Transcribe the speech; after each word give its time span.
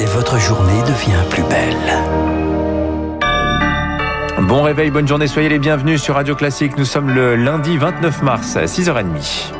et 0.00 0.06
votre 0.06 0.38
journée 0.38 0.82
devient 0.86 1.22
plus 1.28 1.42
belle. 1.42 1.76
Bon 4.48 4.62
réveil, 4.62 4.90
bonne 4.90 5.06
journée, 5.06 5.26
soyez 5.26 5.50
les 5.50 5.58
bienvenus 5.58 6.02
sur 6.02 6.14
Radio 6.14 6.34
Classique. 6.34 6.78
Nous 6.78 6.86
sommes 6.86 7.10
le 7.10 7.36
lundi 7.36 7.76
29 7.76 8.22
mars 8.22 8.56
à 8.56 8.64
6h30. 8.64 9.52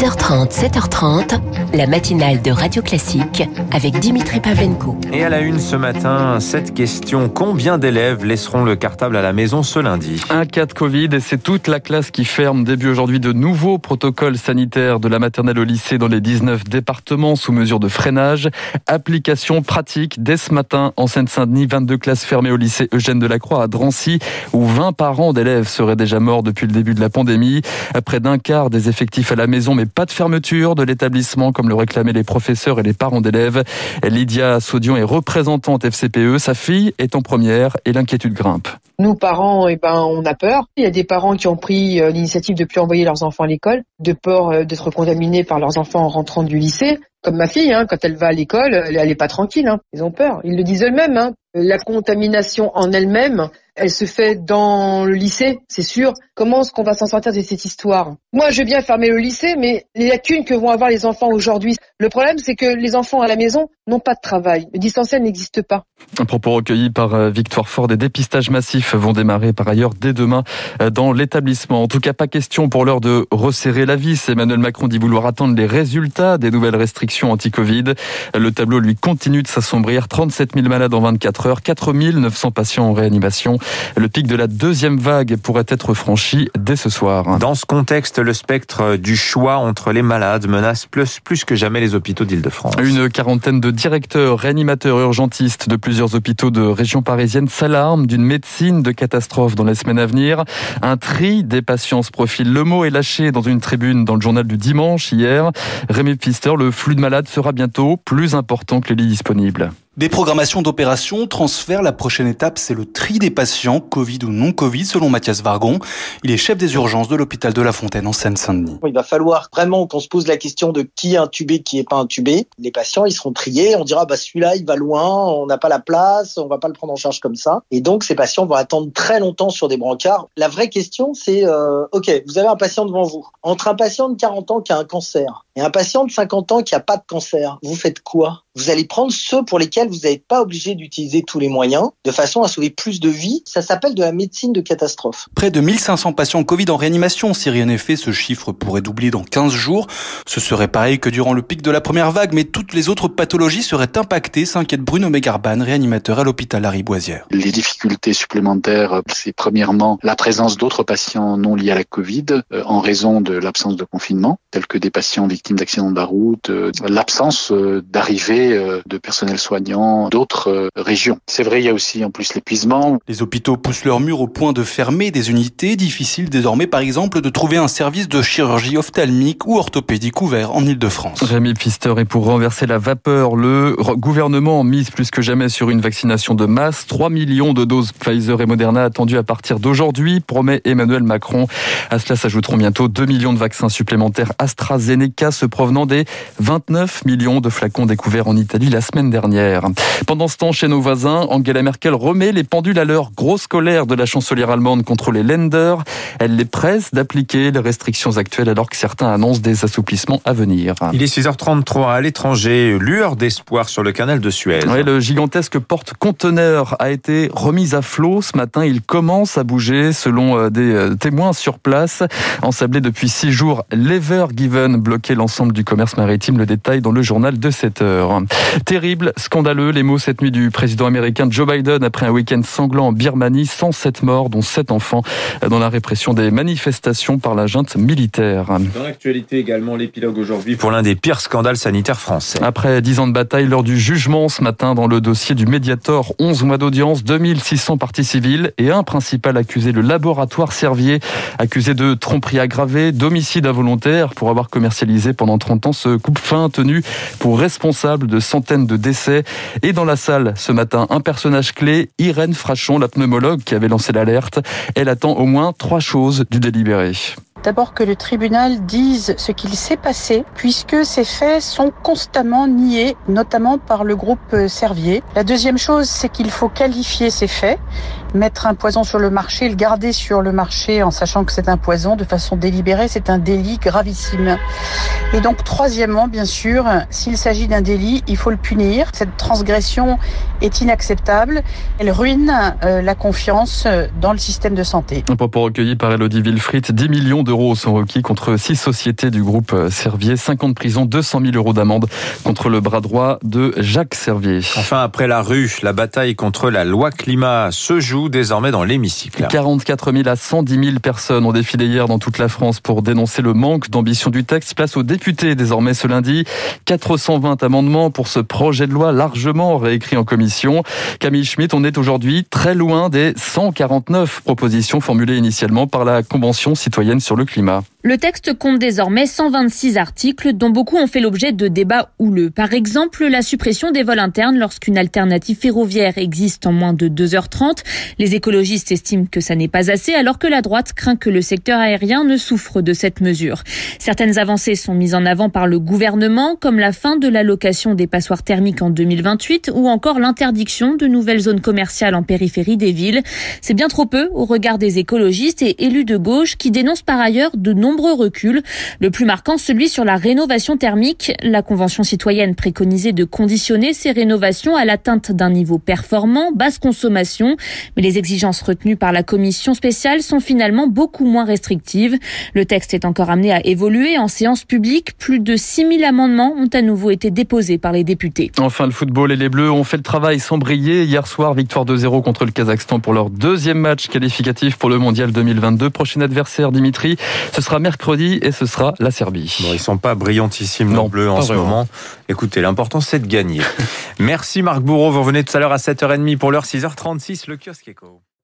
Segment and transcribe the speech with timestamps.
[0.00, 1.40] 6h30, 7h30,
[1.74, 4.96] la matinale de Radio Classique avec Dimitri Pavlenko.
[5.12, 9.34] Et à la une ce matin, cette question combien d'élèves laisseront le cartable à la
[9.34, 10.18] maison ce lundi?
[10.30, 12.64] Un cas de Covid et c'est toute la classe qui ferme.
[12.64, 17.36] Début aujourd'hui de nouveaux protocoles sanitaires de la maternelle au lycée dans les 19 départements
[17.36, 18.48] sous mesure de freinage.
[18.86, 23.66] Application pratique dès ce matin en Seine-Saint-Denis, 22 classes fermées au lycée Eugène Delacroix à
[23.66, 24.18] Drancy
[24.54, 27.60] où 20 parents d'élèves seraient déjà morts depuis le début de la pandémie.
[28.06, 31.68] Près d'un quart des effectifs à la maison mais pas de fermeture de l'établissement comme
[31.68, 33.62] le réclamaient les professeurs et les parents d'élèves.
[34.02, 36.38] Lydia Saudion est représentante FCPE.
[36.38, 38.68] Sa fille est en première et l'inquiétude grimpe.
[39.00, 40.66] Nous, parents, eh ben, on a peur.
[40.76, 43.44] Il y a des parents qui ont pris euh, l'initiative de plus envoyer leurs enfants
[43.44, 46.98] à l'école, de peur euh, d'être contaminés par leurs enfants en rentrant du lycée.
[47.22, 49.66] Comme ma fille, hein, quand elle va à l'école, elle n'est pas tranquille.
[49.68, 49.80] Hein.
[49.94, 50.40] Ils ont peur.
[50.44, 51.16] Ils le disent eux-mêmes.
[51.16, 51.32] Hein.
[51.54, 56.12] La contamination en elle-même, elle se fait dans le lycée, c'est sûr.
[56.34, 58.14] Comment est-ce qu'on va s'en sortir de cette histoire?
[58.32, 61.28] Moi, je veux bien fermer le lycée, mais les lacunes que vont avoir les enfants
[61.28, 64.66] aujourd'hui, le problème, c'est que les enfants à la maison n'ont pas de travail.
[64.72, 65.84] Le distanciel n'existe pas.
[66.18, 67.88] Un propos recueilli par euh, Victoire Ford.
[67.88, 70.44] Des dépistages massifs vont démarrer par ailleurs dès demain
[70.80, 71.82] euh, dans l'établissement.
[71.82, 74.28] En tout cas, pas question pour l'heure de resserrer la vis.
[74.28, 77.84] Emmanuel Macron dit vouloir attendre les résultats des nouvelles restrictions anti-Covid.
[78.34, 80.08] Le tableau, lui, continue de s'assombrir.
[80.08, 83.58] 37 000 malades en 24 heures, 4 900 patients en réanimation.
[83.96, 87.38] Le pic de la deuxième vague pourrait être franchi dès ce soir.
[87.38, 91.80] Dans ce contexte, le spectre du choix entre les malades menace plus, plus que jamais
[91.80, 92.74] les hôpitaux d'Île-de-France.
[92.82, 98.82] Une quarantaine de directeurs, réanimateurs, urgentistes de plusieurs hôpitaux de région parisienne s'alarment d'une médecine
[98.82, 100.44] de catastrophe dans les semaines à venir.
[100.82, 102.52] Un tri des patients se profile.
[102.52, 105.50] Le mot est lâché dans une tribune dans le journal du dimanche hier.
[105.88, 109.72] Rémi Pfister, le flux de malades sera bientôt plus important que les lits disponibles.
[109.96, 114.52] Des programmations d'opérations, transferts, la prochaine étape, c'est le tri des patients, Covid ou non
[114.52, 115.80] Covid, selon Mathias Vargon.
[116.22, 118.78] Il est chef des urgences de l'hôpital de La Fontaine en Seine-Saint-Denis.
[118.86, 121.88] Il va falloir vraiment qu'on se pose la question de qui est intubé, qui est
[121.88, 122.46] pas intubé.
[122.56, 123.74] Les patients, ils seront triés.
[123.74, 126.68] On dira, bah, celui-là, il va loin, on n'a pas la place, on va pas
[126.68, 127.62] le prendre en charge comme ça.
[127.72, 130.28] Et donc, ces patients vont attendre très longtemps sur des brancards.
[130.36, 133.26] La vraie question, c'est, euh, OK, vous avez un patient devant vous.
[133.42, 136.52] Entre un patient de 40 ans qui a un cancer et un patient de 50
[136.52, 138.44] ans qui a pas de cancer, vous faites quoi?
[138.56, 142.10] Vous allez prendre ceux pour lesquels vous n'êtes pas obligé d'utiliser tous les moyens de
[142.10, 143.42] façon à sauver plus de vies.
[143.46, 145.28] Ça s'appelle de la médecine de catastrophe.
[145.36, 147.32] Près de 1500 patients Covid en réanimation.
[147.32, 149.86] Si rien n'est fait, ce chiffre pourrait doubler dans 15 jours.
[150.26, 153.06] Ce serait pareil que durant le pic de la première vague, mais toutes les autres
[153.06, 157.26] pathologies seraient impactées, s'inquiète Bruno Megarban, réanimateur à l'hôpital Lariboisière.
[157.30, 162.62] Les difficultés supplémentaires, c'est premièrement la présence d'autres patients non liés à la Covid euh,
[162.64, 166.50] en raison de l'absence de confinement, tels que des patients victimes d'accidents de la route,
[166.50, 171.18] euh, l'absence euh, d'arrivée de personnel soignant d'autres régions.
[171.26, 172.98] C'est vrai, il y a aussi en plus l'épuisement.
[173.08, 175.76] Les hôpitaux poussent leurs murs au point de fermer des unités.
[175.76, 180.64] Difficile désormais, par exemple, de trouver un service de chirurgie ophtalmique ou orthopédique ouvert en
[180.64, 181.22] Ile-de-France.
[181.22, 185.80] Rémi Pfister, et pour renverser la vapeur, le gouvernement mise plus que jamais sur une
[185.80, 186.86] vaccination de masse.
[186.86, 191.46] 3 millions de doses Pfizer et Moderna attendues à partir d'aujourd'hui, promet Emmanuel Macron.
[191.90, 196.04] À cela s'ajouteront bientôt 2 millions de vaccins supplémentaires AstraZeneca, se provenant des
[196.38, 199.62] 29 millions de flacons découverts en Italie la semaine dernière.
[200.06, 203.10] Pendant ce temps, chez nos voisins, Angela Merkel remet les pendules à l'heure.
[203.16, 205.84] Grosse colère de la chancelière allemande contre les lenders.
[206.18, 210.74] Elle les presse d'appliquer les restrictions actuelles alors que certains annoncent des assouplissements à venir.
[210.92, 214.60] Il est 6h33 à l'étranger, lueur d'espoir sur le canal de Suez.
[214.66, 218.64] Oui, le gigantesque porte-conteneur a été remis à flot ce matin.
[218.64, 222.02] Il commence à bouger selon euh, des euh, témoins sur place.
[222.42, 226.38] Ensablé depuis six jours, l'Ever Given bloquait l'ensemble du commerce maritime.
[226.38, 228.19] Le détail dans le journal de 7 heures.
[228.64, 232.88] Terrible, scandaleux, les mots cette nuit du président américain Joe Biden après un week-end sanglant
[232.88, 233.46] en Birmanie.
[233.46, 235.02] 107 morts, dont 7 enfants,
[235.48, 238.46] dans la répression des manifestations par la junte militaire.
[238.74, 242.38] Dans l'actualité également, l'épilogue aujourd'hui pour l'un des pires scandales sanitaires français.
[242.42, 246.14] Après 10 ans de bataille lors du jugement ce matin dans le dossier du Mediator,
[246.18, 251.00] 11 mois d'audience, 2600 parties civiles et un principal accusé, le laboratoire Servier,
[251.38, 256.82] accusé de tromperie aggravée, d'homicide involontaire pour avoir commercialisé pendant 30 ans ce coupe-fin tenu
[257.18, 259.24] pour responsable de centaines de décès.
[259.62, 263.68] Et dans la salle ce matin, un personnage clé, Irène Frachon, la pneumologue qui avait
[263.68, 264.40] lancé l'alerte.
[264.74, 266.92] Elle attend au moins trois choses du délibéré.
[267.42, 272.96] D'abord que le tribunal dise ce qu'il s'est passé, puisque ces faits sont constamment niés,
[273.08, 275.02] notamment par le groupe Servier.
[275.16, 277.58] La deuxième chose, c'est qu'il faut qualifier ces faits,
[278.14, 281.48] mettre un poison sur le marché, le garder sur le marché en sachant que c'est
[281.48, 284.36] un poison de façon délibérée, c'est un délit gravissime.
[285.14, 288.88] Et donc, troisièmement, bien sûr, s'il s'agit d'un délit, il faut le punir.
[288.92, 289.98] Cette transgression
[290.40, 291.42] est inacceptable.
[291.78, 292.32] Elle ruine
[292.64, 293.66] euh, la confiance
[294.00, 295.04] dans le système de santé.
[295.10, 296.70] Un propos recueilli par Elodie Wilfried.
[296.70, 300.16] 10 millions d'euros sont requis contre six sociétés du groupe Servier.
[300.16, 301.86] 50 prisons, 200 000 euros d'amende
[302.24, 304.40] contre le bras droit de Jacques Servier.
[304.56, 309.28] Enfin, après la rue, la bataille contre la loi climat se joue désormais dans l'hémicycle.
[309.30, 313.22] 44 000 à 110 000 personnes ont défilé hier dans toute la France pour dénoncer
[313.22, 314.56] le manque d'ambition du texte.
[314.56, 316.24] Place aux députés désormais ce lundi.
[316.64, 320.64] 420 amendements pour ce projet de loi largement réécrit en commission.
[320.98, 326.56] Camille Schmitt, on est aujourd'hui très loin des 149 propositions formulées initialement par la Convention
[326.56, 327.64] citoyenne sur le climat.
[327.82, 332.28] Le texte compte désormais 126 articles dont beaucoup ont fait l'objet de débats houleux.
[332.28, 337.62] Par exemple, la suppression des vols internes lorsqu'une alternative ferroviaire existe en moins de 2h30.
[337.98, 341.22] Les écologistes estiment que ça n'est pas assez alors que la droite craint que le
[341.22, 343.44] secteur aérien ne souffre de cette mesure.
[343.78, 347.86] Certaines avancées sont mises en avant par le gouvernement comme la fin de l'allocation des
[347.86, 353.00] passoires thermiques en 2028 ou encore l'interdiction de nouvelles zones commerciales en périphérie des villes.
[353.40, 357.00] C'est bien trop peu au regard des écologistes et élus de gauche qui dénoncent par
[357.00, 358.42] ailleurs de nombreux reculs.
[358.80, 361.12] Le plus marquant, celui sur la rénovation thermique.
[361.22, 367.36] La Convention citoyenne préconisait de conditionner ces rénovations à l'atteinte d'un niveau performant, basse consommation.
[367.76, 371.96] Mais les exigences retenues par la commission spéciale sont finalement beaucoup moins restrictives.
[372.34, 374.96] Le texte est encore amené à évoluer en séance publique.
[374.98, 378.32] Plus de 6000 amendements ont à nouveau été déposés par les députés.
[378.40, 380.84] Enfin, le football et les Bleus ont fait le travail sans briller.
[380.84, 385.12] Hier soir, victoire 2-0 contre le Kazakhstan pour leur deuxième match qualificatif pour le Mondial
[385.12, 385.70] 2022.
[385.70, 386.96] Prochain adversaire, Dimitri,
[387.32, 389.36] ce sera mercredi et ce sera la Serbie.
[389.40, 391.68] Bon, ils sont pas brillantissimes non, bleus en ce moment.
[392.08, 393.42] Écoutez, l'important c'est de gagner.
[393.98, 397.68] Merci Marc Bourreau, vous revenez tout à l'heure à 7h30 pour l'heure 6h36, le kiosque
[397.68, 398.02] éco.